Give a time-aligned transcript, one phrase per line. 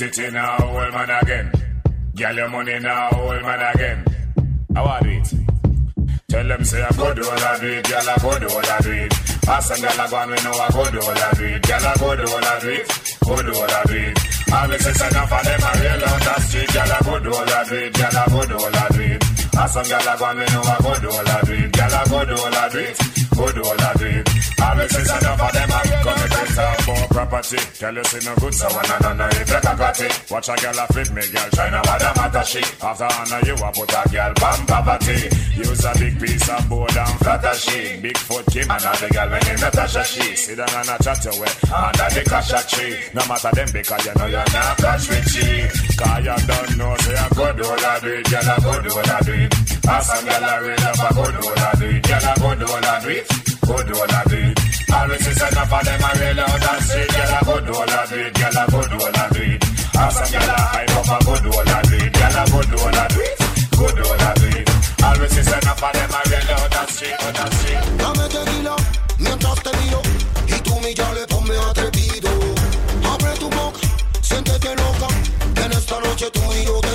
[0.00, 1.52] Titty now, old man again.
[2.14, 4.04] Get your money now, old man again.
[4.74, 5.28] How are it?
[6.28, 8.64] Tell them say I go do all I do it, girl I go do all
[8.64, 9.12] I do it.
[9.46, 11.62] Ask some girl I go and we know I go do all I do it,
[11.68, 12.86] girl I go do all I do it,
[13.26, 14.18] go do all I do it.
[14.50, 17.30] All the sex enough of them I real on the street, girl I go do
[17.34, 19.24] all I do it, girl I go do all I do it.
[19.52, 21.72] Ask some girl I go and we know I go do all I do it,
[21.76, 22.96] girl I go do all I do it,
[23.40, 24.28] go do all I do it.
[24.60, 27.60] All the sex enough of them I come to talk for property.
[27.80, 30.12] Tell you see no good, so one none if you got it.
[30.30, 32.62] Watch a girl a fit me, girl now what the matter she.
[32.84, 35.18] After honor you a put a girl bam poverty.
[35.56, 38.00] Use a big piece of board and flatter she.
[38.00, 40.36] Big foot Kim and the girl when in Natasha she.
[40.36, 42.96] Sit down and a chat your way under the cash tree.
[43.14, 45.48] No matter them because you know you're not cash with she.
[45.96, 48.90] Cause you don't know say I go do all I do girl I go do
[48.92, 52.02] all as a gal a real up a good old a do it.
[52.02, 53.26] Gal a good old a do it.
[53.66, 54.58] Good old a do it.
[54.94, 57.08] Always is enough of them a real out and street.
[57.10, 58.34] Gal a good old a do it.
[58.34, 59.60] Gal a good old a do it.
[59.92, 62.12] Pass a gal a hype up a good old a do it.
[62.12, 63.36] Gal a good old a do it.
[63.76, 64.68] Good old a do it.
[65.02, 67.16] Always is enough of them a real out and street.
[67.20, 67.82] Out and street.
[67.98, 68.76] Dame tequila
[69.18, 70.00] mientras te miro
[70.46, 72.30] y tú mi ya le ponme atrevido.
[73.10, 73.80] Abre tu boca,
[74.22, 75.08] siéntete loca.
[75.64, 76.89] En esta noche tú y yo te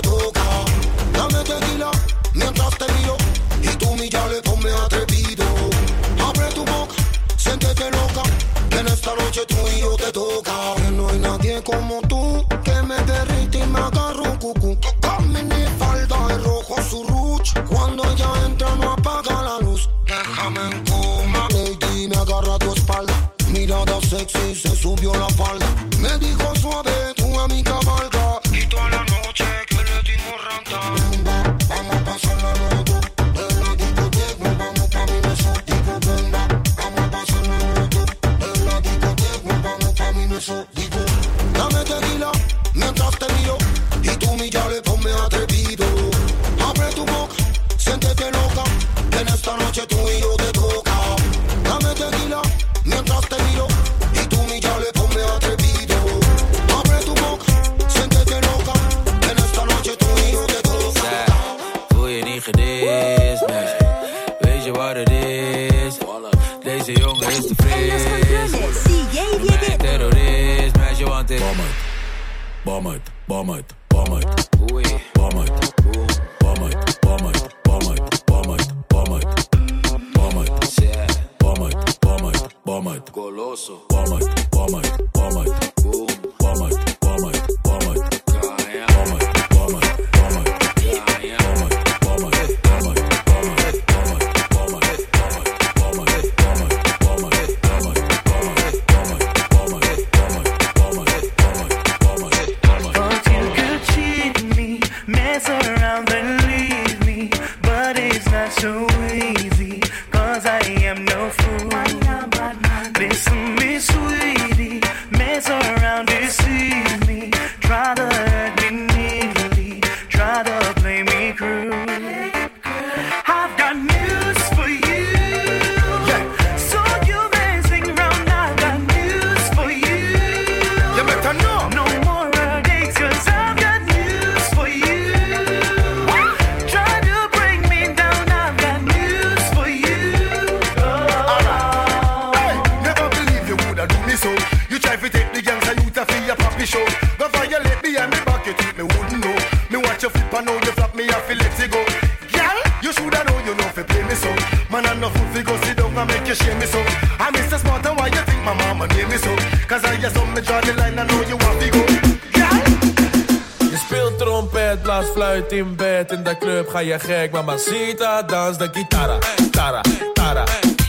[10.15, 10.75] toca.
[10.93, 12.14] No hay nadie como tú
[40.35, 40.97] empiezo, digo,
[41.53, 42.31] dame tequila
[42.73, 43.34] mientras te
[166.75, 169.17] ga je gek, mamacita, dans de guitarra.
[169.51, 169.81] Tara,
[170.13, 170.43] tara,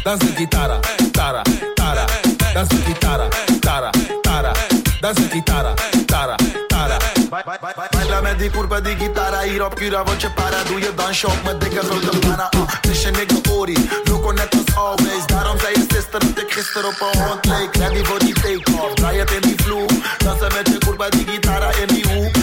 [0.04, 0.80] dans de guitarra.
[1.12, 1.42] Tara,
[1.76, 2.06] tara,
[2.54, 3.28] dans de guitarra.
[3.60, 3.90] Tara,
[4.22, 4.52] tara,
[5.00, 5.74] danza chitarra,
[6.06, 6.36] tara,
[6.68, 6.98] tara.
[7.92, 11.42] Baila die curva di chitarra, hier op Cura wat je para Doe je dansje op
[11.44, 15.72] met dikke grote pana uh, Dus je nigga Ori, loco net als always Daarom zei
[15.74, 19.30] je sister dat ik gisteren op een hond leek Ready voor die take-off, draai het
[19.30, 19.88] in die vloer
[20.18, 22.35] Dansen met je curva die gitara in die hoek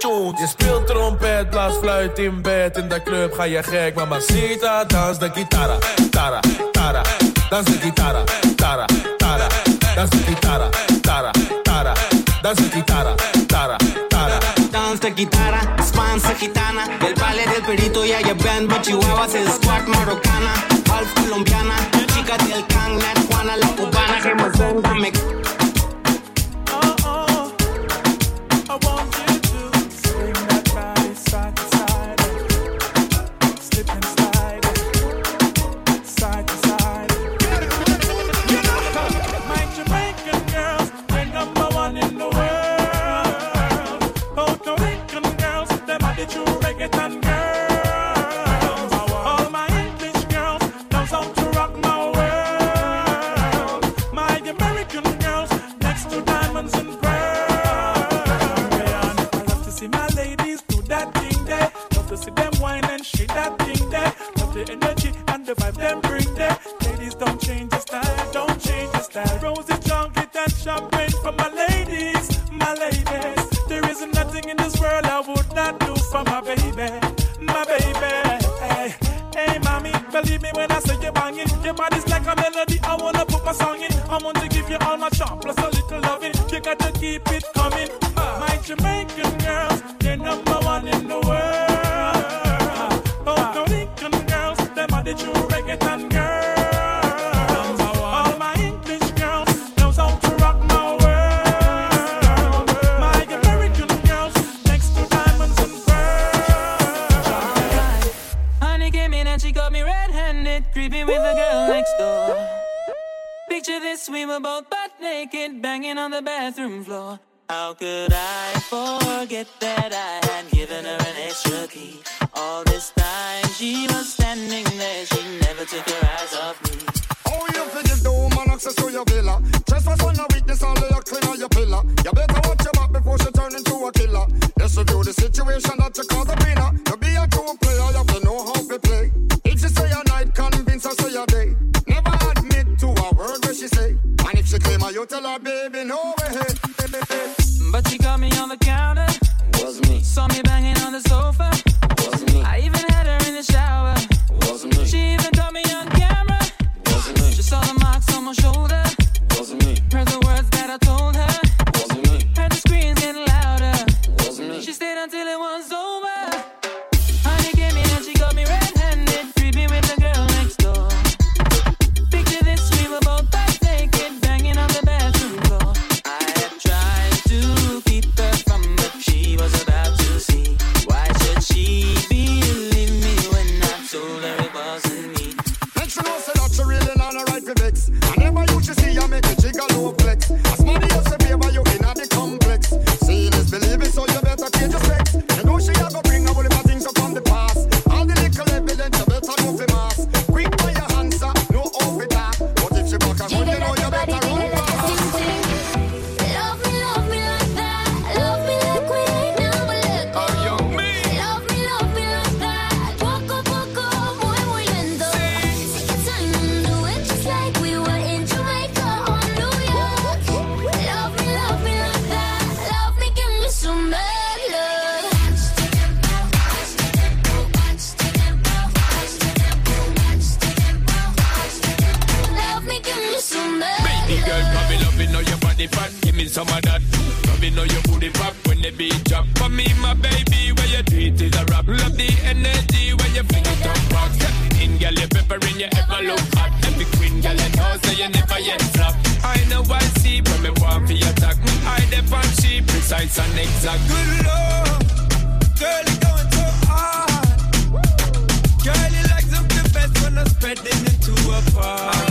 [0.00, 2.76] tunes Je speelt trompet, blaas fluit in bed.
[2.76, 5.78] In de club ga je gek, mamacita Dans de gitara,
[6.10, 6.40] tara,
[6.72, 7.02] tara.
[7.50, 8.24] Dans de gitara,
[8.56, 8.86] tara,
[9.18, 9.46] tara.
[9.96, 10.68] Dans de gitara,
[11.02, 11.30] tara,
[11.62, 11.92] tara.
[12.42, 13.14] Dans de gitara,
[13.46, 13.76] tara,
[14.08, 14.38] tara.
[14.70, 16.82] Dans de guitarra, espanza gitana.
[17.00, 20.52] Del ballet del perito y ella band Chihuahuas es squad marocana
[20.90, 21.76] Half colombiana,
[22.12, 24.16] chica del can Nat Juana, la cubana.
[24.22, 25.12] Que me
[86.70, 87.88] got to keep it coming.
[88.14, 93.04] My Jamaican girls, they're number one in the world.
[93.24, 97.80] Puerto Rican girls, them are the true reggaeton girls.
[97.80, 99.48] All my English girls
[100.22, 102.66] to rock my world.
[103.00, 104.34] My American girls,
[104.66, 107.26] next to diamonds and pearls.
[108.60, 112.36] Honey came in and she me red-handed, creeping with the girl next door.
[113.48, 114.79] Picture this, we were both
[115.20, 117.20] naked, banging on the bathroom floor.
[117.48, 122.00] How could I forget that I had given her an extra key?
[122.34, 126.76] All this time she was standing there, she never took her eyes off me.
[127.26, 129.42] Oh, you forgive the woman access to your villa.
[129.68, 131.82] Trespass on a witness all your clean on your pillar.
[132.04, 134.26] You better watch your back before she turn into a killer.
[134.58, 136.70] Yes, will do the situation that you call the winner.
[136.88, 137.12] You be
[145.00, 146.44] You tell her, baby, no way.
[147.72, 149.06] But she got me on the counter.
[149.54, 150.02] Was me.
[150.02, 150.69] Saw me banging
[248.50, 248.94] get flop.
[249.22, 251.36] I know I see when me want to attack.
[251.64, 253.82] I depend she precise and exact.
[253.88, 254.82] Good lord,
[255.60, 257.38] girl, you going so hard.
[258.66, 262.09] Girl, you like them the best when I'm spreading it to a part.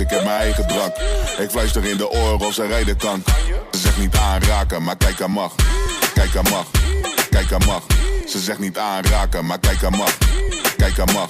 [0.00, 0.96] Ik heb mijn eigen drank.
[1.38, 3.22] Ik fluister in de oren of ze rijden kan.
[3.72, 5.52] Ze zegt niet aanraken, maar kijk aan mag.
[6.14, 6.66] Kijk aan mag,
[7.30, 7.82] kijk aan mag.
[8.28, 10.18] Ze zegt niet aanraken, maar kijk mag.
[10.76, 11.28] Kijk aan mag,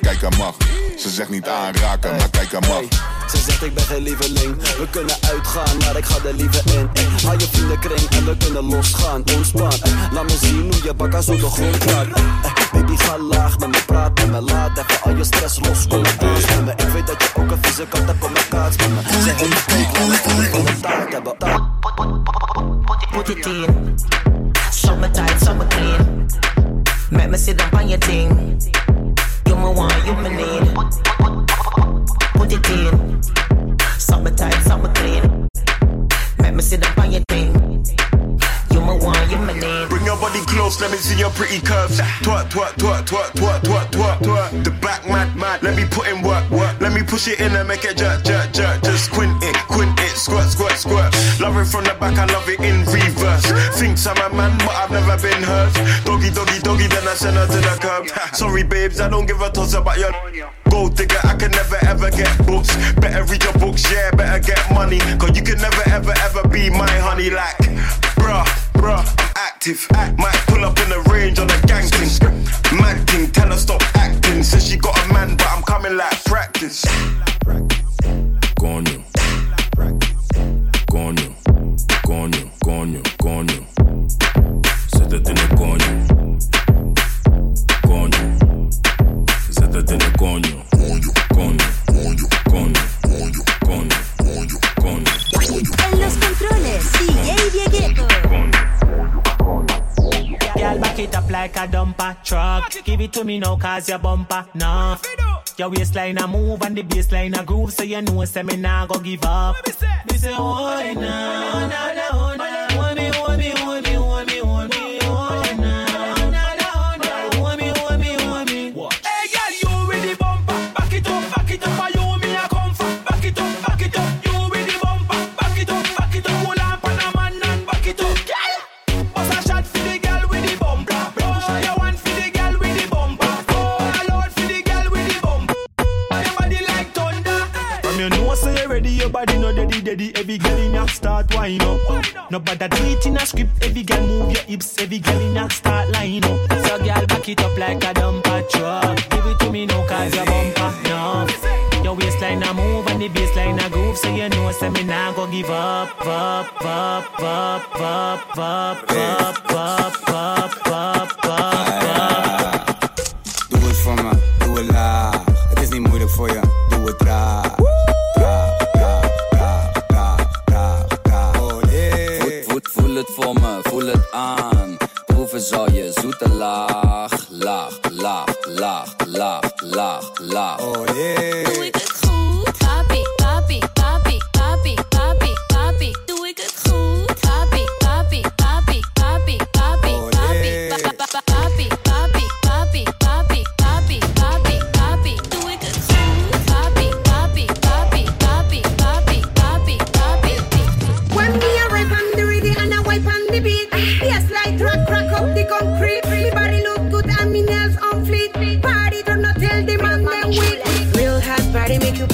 [0.00, 0.54] kijk aan mag.
[0.98, 2.82] Ze zegt niet aanraken, maar kijk mag.
[3.30, 6.90] Ze zegt ik ben geen lieveling We kunnen uitgaan, maar ik ga er liever in
[6.92, 9.72] Ey, Haal je vriendenkring en we kunnen losgaan Ontspan,
[10.12, 13.82] laat me zien hoe je bakka zo de grond raakt Baby ga laag met me
[13.86, 17.06] praten me Laat even al je stress los, kom maar dans met me Ik weet
[17.06, 19.98] dat je ook een vieze kat hebt, kom maar kaats met me Zeg ik kijk,
[19.98, 21.36] laat me even een taart hebben.
[23.12, 23.94] Put it in.
[24.70, 26.26] Summer tight, summer clean.
[27.10, 28.58] Make me down on your thing.
[29.46, 30.74] You my one, you my need.
[32.32, 33.20] Put it in.
[33.98, 35.48] Summer tight, summer clean.
[36.38, 37.31] Make me sit down on
[40.12, 41.98] your body close, let me see your pretty curves.
[42.20, 44.64] Twerk, twerk, twerk, twerk, twerk, twerk, twerk, twerk.
[44.64, 45.62] The back mad, mad.
[45.62, 46.80] Let me put in work, work.
[46.80, 48.82] Let me push it in and make it jerk, jerk, jerk.
[48.82, 51.12] Just quint it, quint it, squirt, squirt, squirt.
[51.40, 53.46] Love it from the back, I love it in reverse.
[53.78, 55.72] Thinks I'm a man, but I've never been hurt.
[56.04, 58.34] Doggy, doggy, doggy, then I send her to the curb.
[58.34, 60.12] Sorry, babes, I don't give a toss about your
[60.68, 61.20] gold digger.
[61.24, 62.76] I can never ever get books.
[62.96, 64.98] Better read your books, yeah, better get money.
[65.16, 67.30] Cause you can never ever ever be my honey.
[67.30, 67.56] Like,
[68.20, 69.04] bruh, bruh,
[69.36, 69.86] active.
[70.18, 71.86] Might pull up in the range on a gang.
[72.80, 74.42] Mad thing, tell her stop acting.
[74.42, 76.84] Says she got a man, but I'm coming like practice.
[78.58, 79.01] Coño.
[101.42, 102.70] like a dumper truck.
[102.84, 104.46] Give it to me now, cause your bumper.
[104.54, 104.96] Nah.
[105.58, 108.86] Your waistline a move and the baseline a groove, so you know, say me nah
[108.86, 109.56] go give up.
[109.66, 111.68] Me say, oh, nah.
[112.12, 112.36] Oh,
[112.78, 112.91] oh,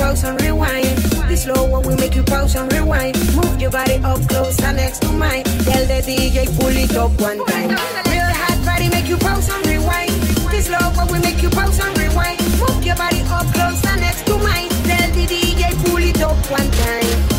[0.09, 0.97] pause and rewind.
[1.29, 3.15] This slow one will make you pause and rewind.
[3.37, 5.45] Move your body up close and next to mine.
[5.69, 7.69] Tell the DJ pull it up one time.
[7.69, 10.11] Real hot body make you pause and rewind.
[10.51, 12.41] This slow one will make you pause and rewind.
[12.59, 14.71] Move your body up close and next to mine.
[14.89, 17.38] Tell the DJ pull it up one time.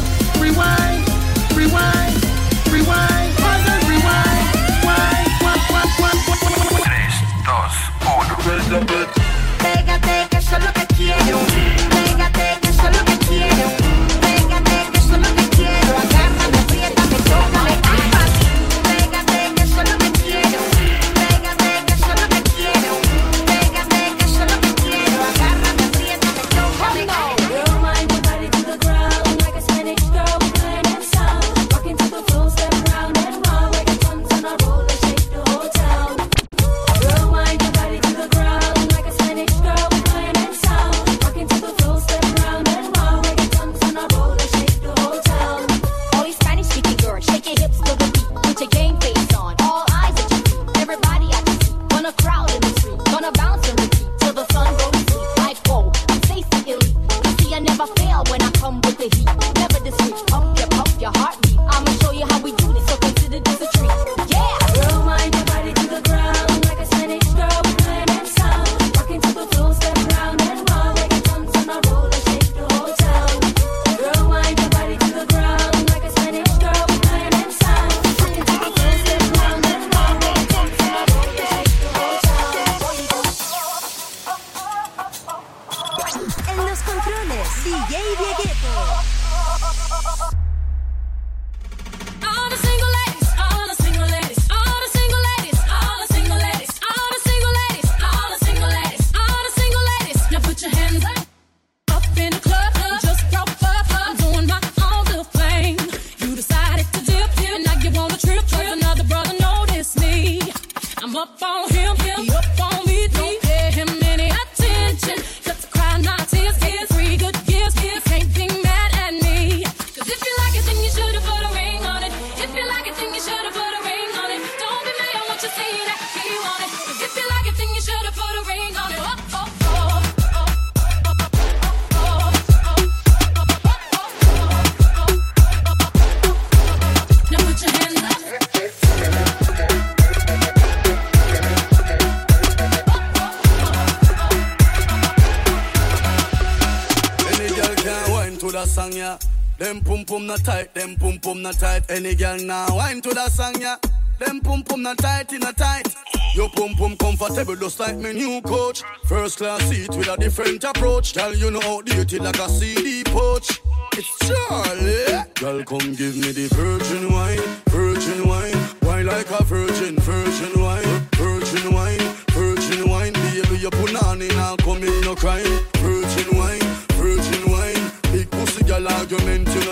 [149.69, 151.91] Them pum pum not tight, them pum pum not tight.
[151.91, 153.75] Any girl now wine to that song, yeah.
[154.17, 155.87] Them pum pum not tight, in a tight.
[156.33, 158.81] Your pum pum comfortable, just like my new coach.
[159.05, 161.13] First class seat with a different approach.
[161.13, 163.61] Tell you no outdated like a CD poach.
[163.93, 165.23] It's Charlie.
[165.35, 168.57] Girl, come give me the virgin wine, virgin wine.
[168.81, 171.99] Wine like a virgin, virgin wine, virgin wine,
[172.31, 173.13] virgin wine.
[173.13, 175.45] Baby, your punani now come in no crime.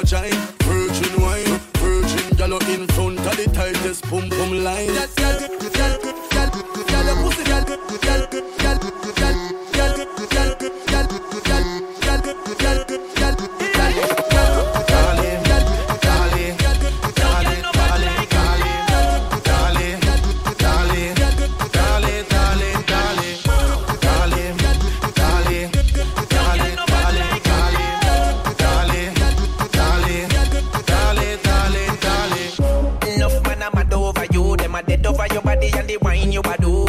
[0.07, 0.47] vagina.
[0.63, 4.87] Virgin wine, virgin yellow in front of the tightest pum pum line.
[4.87, 5.66] Yes, yes.
[34.57, 36.85] Them a dead over your body and the wine you a do.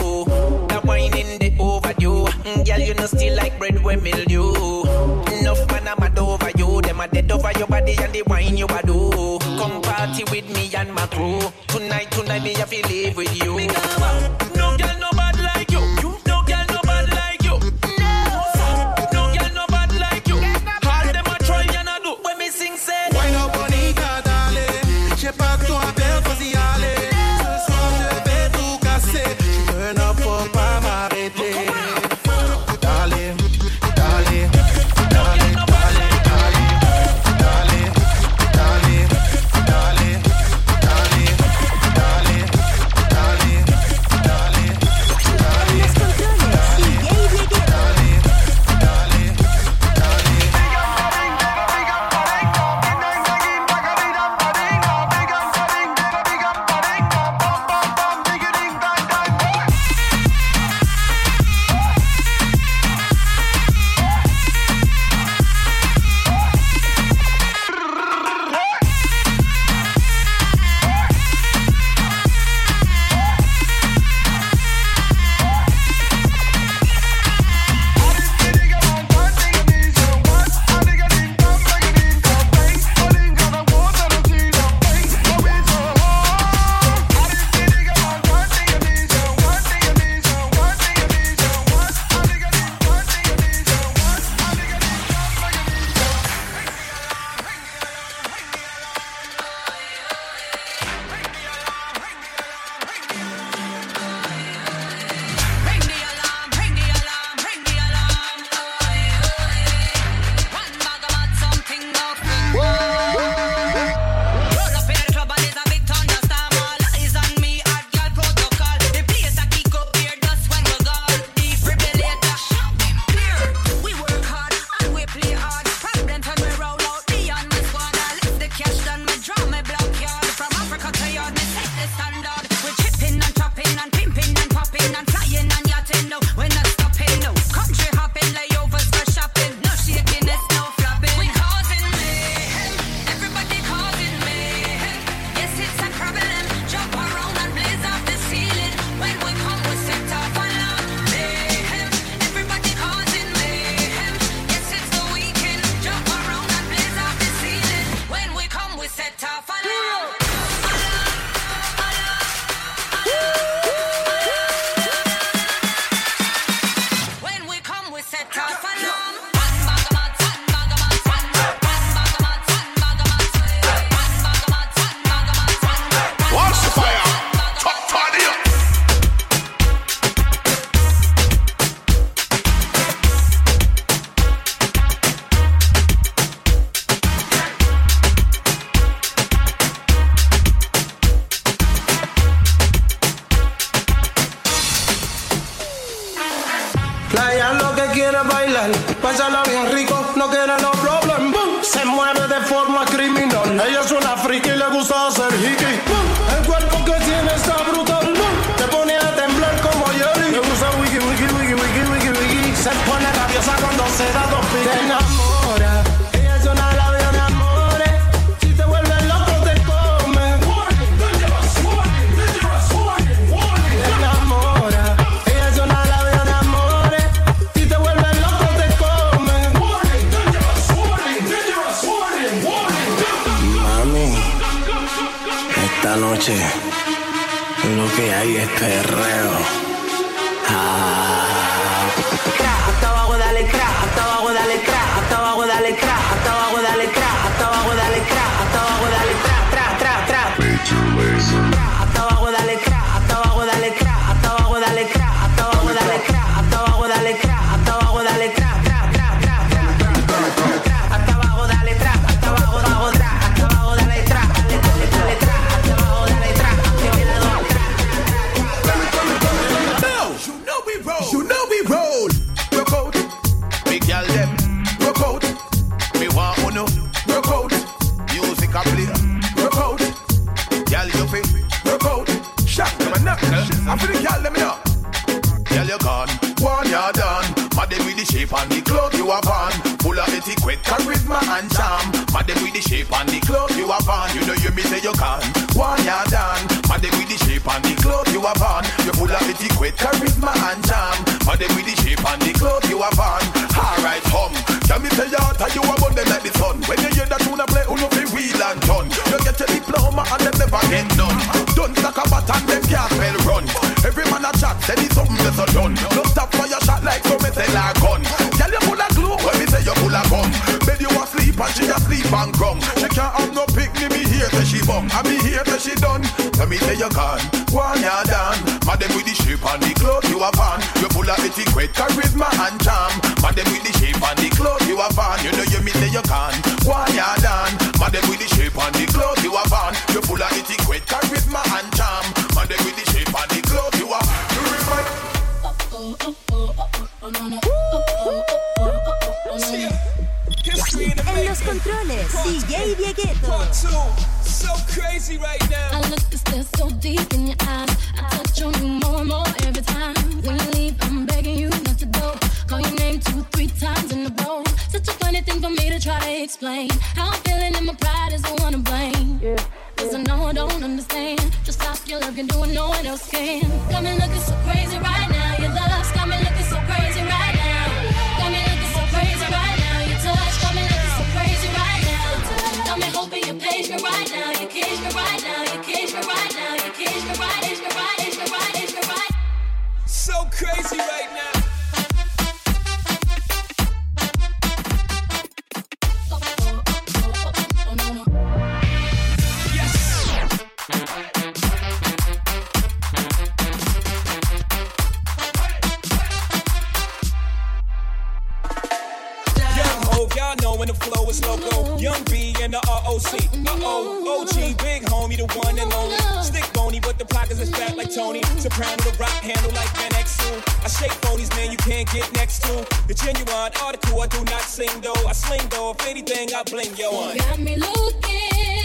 [0.68, 2.24] That wine in the overdue.
[2.44, 4.82] Mm, girl, you know still like bread with mildew.
[5.38, 6.80] Enough man I'm mad over you.
[6.82, 9.38] Them a dead over your body and the wine you a.
[9.58, 11.40] Come party with me and my crew.
[11.68, 14.47] Tonight, tonight me have to live with you.
[324.68, 324.84] Bum.
[324.92, 326.04] And me here till she done.
[326.36, 327.24] Tell me say you can,
[327.56, 328.36] one you done.
[328.68, 330.60] Madam with the shape and the clothes you have on.
[330.84, 332.92] You full of etiquette, charisma and charm.
[333.24, 335.16] Madam with the shape and the clothes you have on.
[335.24, 336.36] You know you me say you can,
[336.68, 336.92] one
[337.24, 337.52] done.
[337.80, 339.72] Madam with the shape and the clothes you have on.
[339.88, 342.04] You full of etiquette, charisma and charm.
[342.36, 344.04] Madam with the shape and the clothes you have.
[344.36, 344.98] You remind
[351.06, 354.17] En los controles, DJ Dieghetto.
[354.38, 355.68] So crazy right now.
[355.72, 357.76] I look to stare so deep in your eyes.
[357.96, 359.96] I touch on you more and more every time.
[360.22, 362.14] When you leave, I'm begging you not to go.
[362.46, 364.44] Call your name two, three times in a row.
[364.68, 366.70] Such a funny thing for me to try to explain.
[366.94, 369.18] How I'm feeling and my pride is the one to blame.
[369.76, 371.20] Cause I know I don't understand.
[371.44, 373.47] Just stop your love and do what no one else can.
[410.58, 411.78] When the flow is loco.
[411.78, 413.14] Young B and the ROC.
[413.46, 415.96] Uh oh, OG, big homie, the one and only.
[416.24, 418.22] Stick bony, but the pockets is fat like Tony.
[418.38, 420.42] Soprano, the Roc handle like Van Exel.
[420.64, 422.66] I shake phonies, man, you can't get next to.
[422.88, 425.06] The genuine article, I do not sing though.
[425.06, 427.16] I sling though, if anything, I bling yo on.
[427.16, 428.57] Got me looking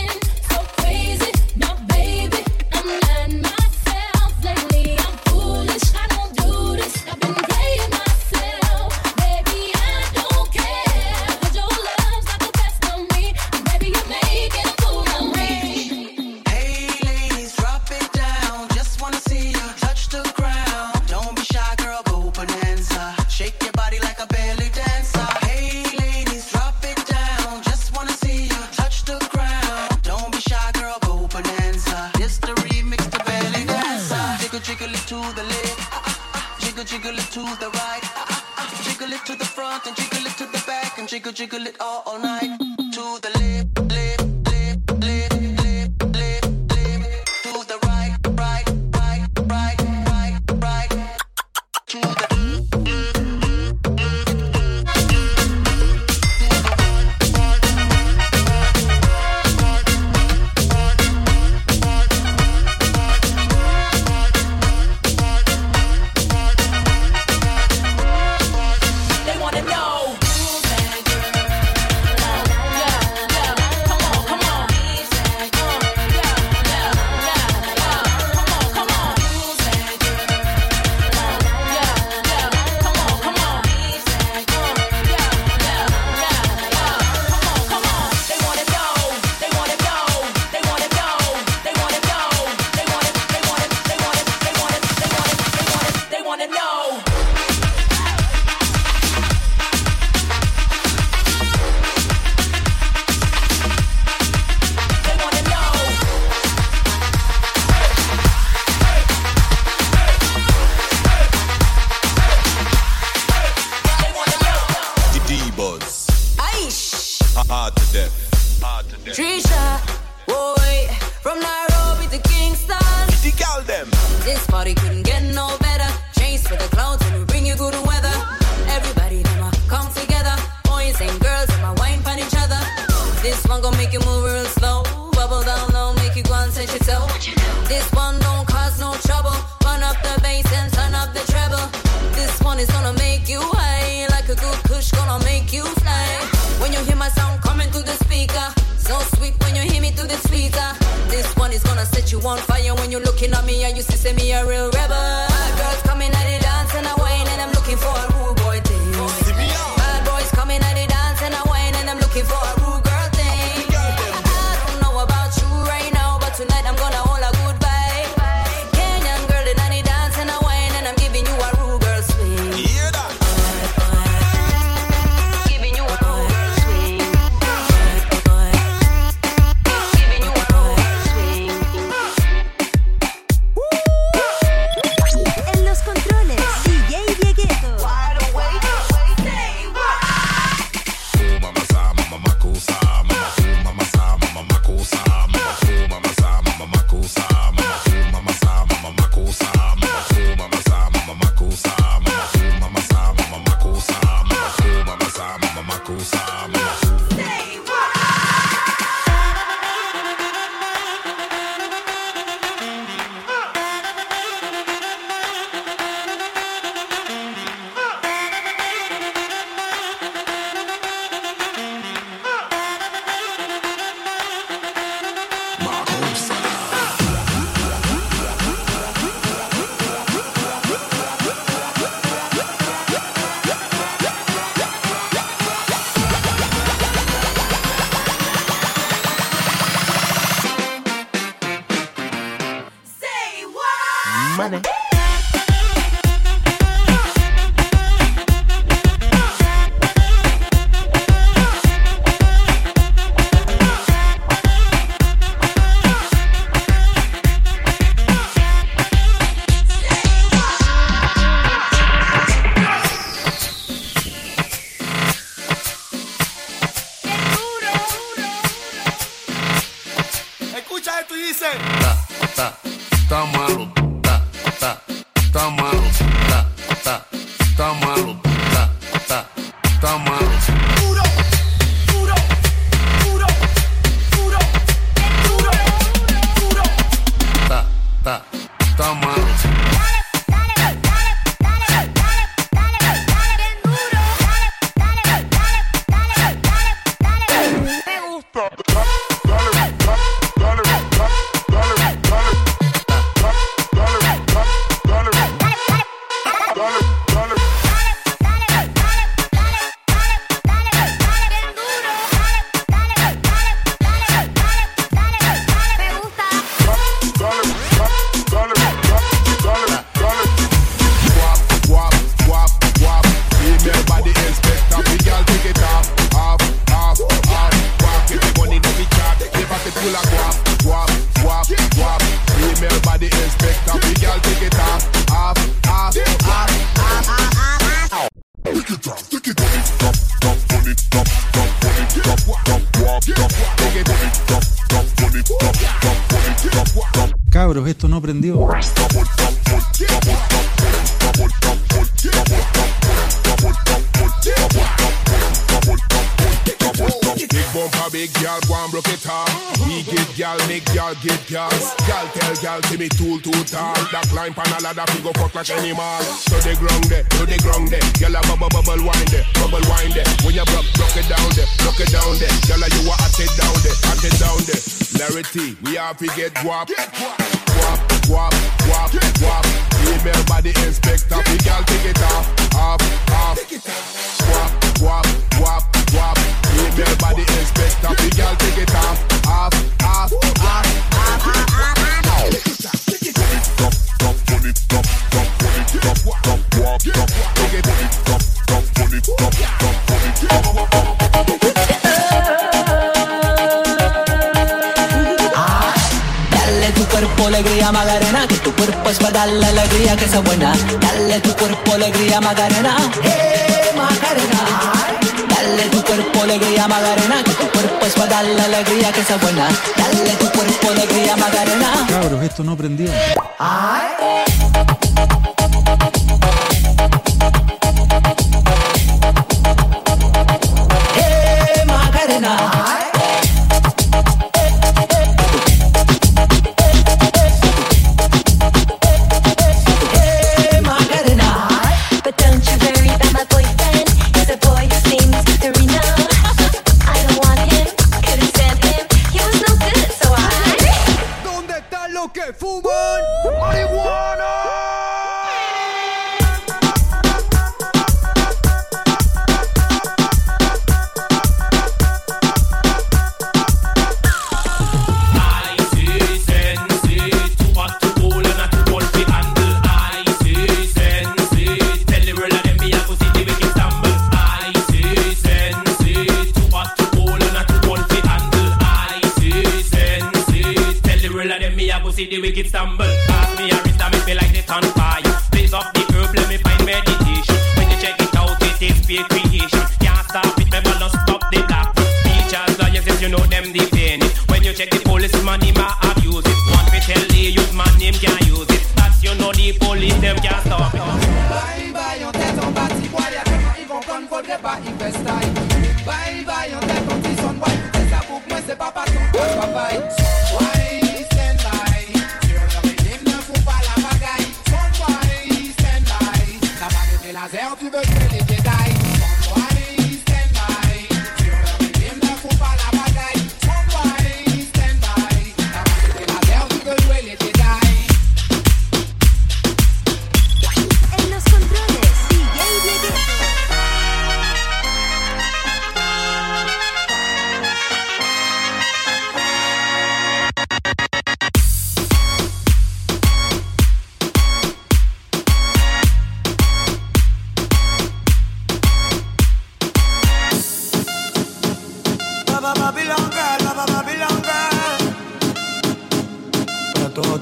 [152.14, 154.70] you on fire when you looking at me and you see, say me a real
[154.70, 155.33] rebel.
[409.24, 410.52] Dale alegría que sea buena.
[410.82, 412.76] Dale tu cuerpo alegría, Macarena.
[413.06, 414.42] ¡Eh, Macarena!
[415.30, 419.16] Dale tu cuerpo alegría, Macarena, que tu cuerpo es para dar la alegría que sea
[419.16, 419.48] buena.
[419.78, 421.72] Dale tu cuerpo alegría, Macarena.
[421.88, 422.92] Cabros, esto no prendió.
[423.40, 424.03] Ay.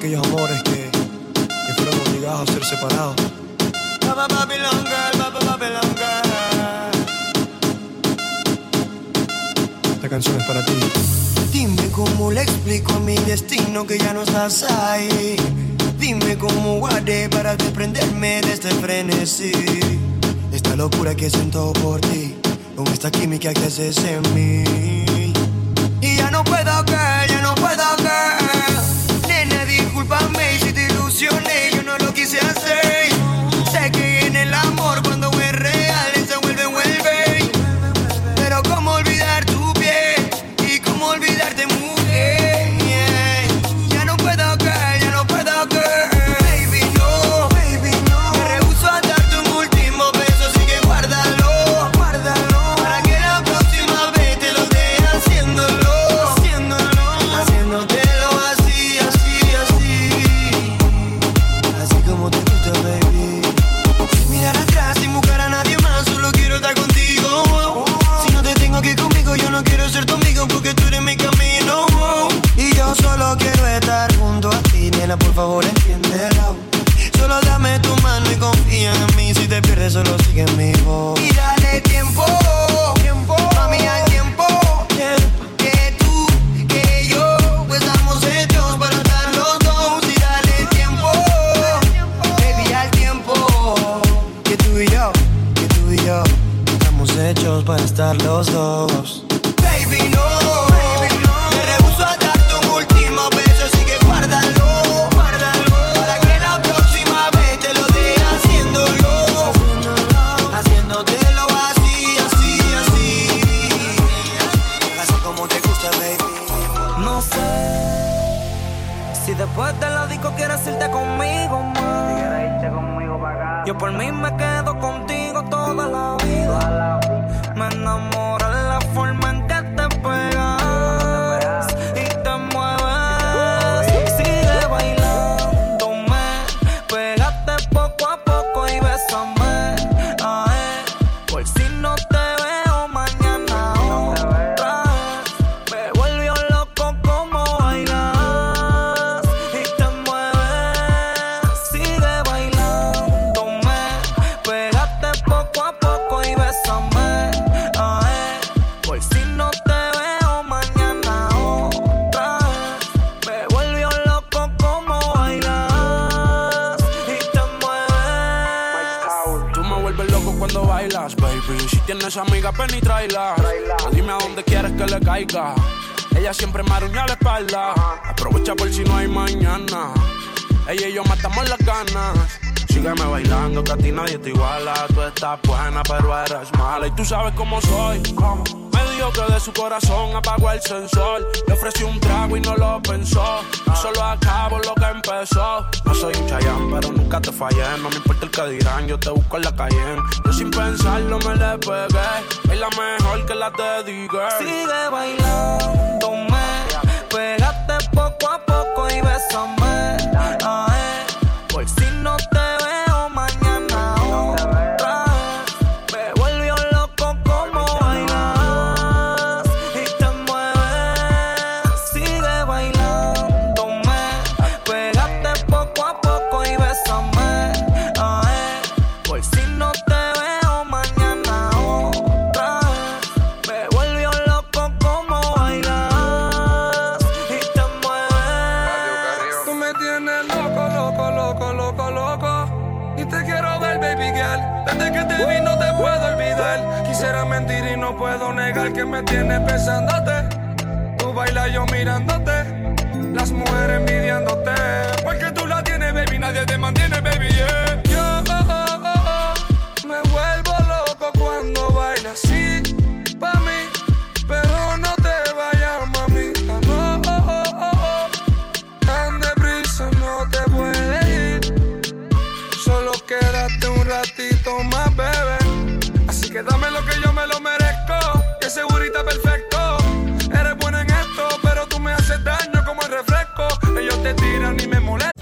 [0.01, 3.15] aquellos amores que, que fueron obligados a ser separados.
[3.99, 6.31] Papa Babylon Girl, Papa Babylon Girl.
[9.93, 10.73] Esta canción es para ti.
[11.51, 15.35] Dime cómo le explico a mi destino que ya no estás ahí.
[15.99, 19.51] Dime cómo guardé para desprenderme de este frenesí.
[20.51, 22.33] Esta locura que siento por ti,
[22.75, 24.90] con esta química que haces en mí.
[75.17, 76.55] Por favor, entiéndelo.
[77.17, 79.33] Solo dame tu mano y confía en mí.
[79.33, 81.19] Si te pierdes, solo sigue mi voz.
[173.91, 175.55] Dime a dónde quieres que le caiga.
[176.15, 177.73] Ella siempre me aruña la espalda.
[178.03, 179.93] Aprovecha por si no hay mañana.
[180.67, 182.39] Ella y yo matamos las ganas.
[182.67, 184.73] Sígueme bailando, que a ti nadie te iguala.
[184.93, 186.87] Tú estás buena, pero eres mala.
[186.87, 188.01] Y tú sabes cómo soy.
[188.70, 188.70] Me
[189.13, 191.27] que de su corazón apagó el sensor.
[191.47, 193.41] Le ofrecí un trago y no lo pensó.
[193.65, 195.65] Yo solo acabo lo que empezó.
[195.85, 197.63] No soy un chayán, pero nunca te fallé.
[197.81, 199.97] No me importa el que dirán, yo te busco en la calle.
[200.25, 202.53] Yo sin pensarlo me le pegué.
[202.53, 204.17] Es la mejor que la dediqué.
[204.39, 206.43] Sigue bailándome,
[207.09, 209.97] pégate poco a poco y bésame.
[210.43, 211.05] Ay,
[211.49, 212.60] por si no te
[245.27, 246.83] Vi no te puedo olvidar.
[246.87, 250.35] Quisiera mentir y no puedo negar que me tienes pensándote.
[250.97, 252.43] Tú bailas yo mirándote.
[253.13, 254.51] Las mujeres envidiándote.
[255.03, 256.19] Porque tú la tienes, baby.
[256.19, 256.90] Nadie te mantiene,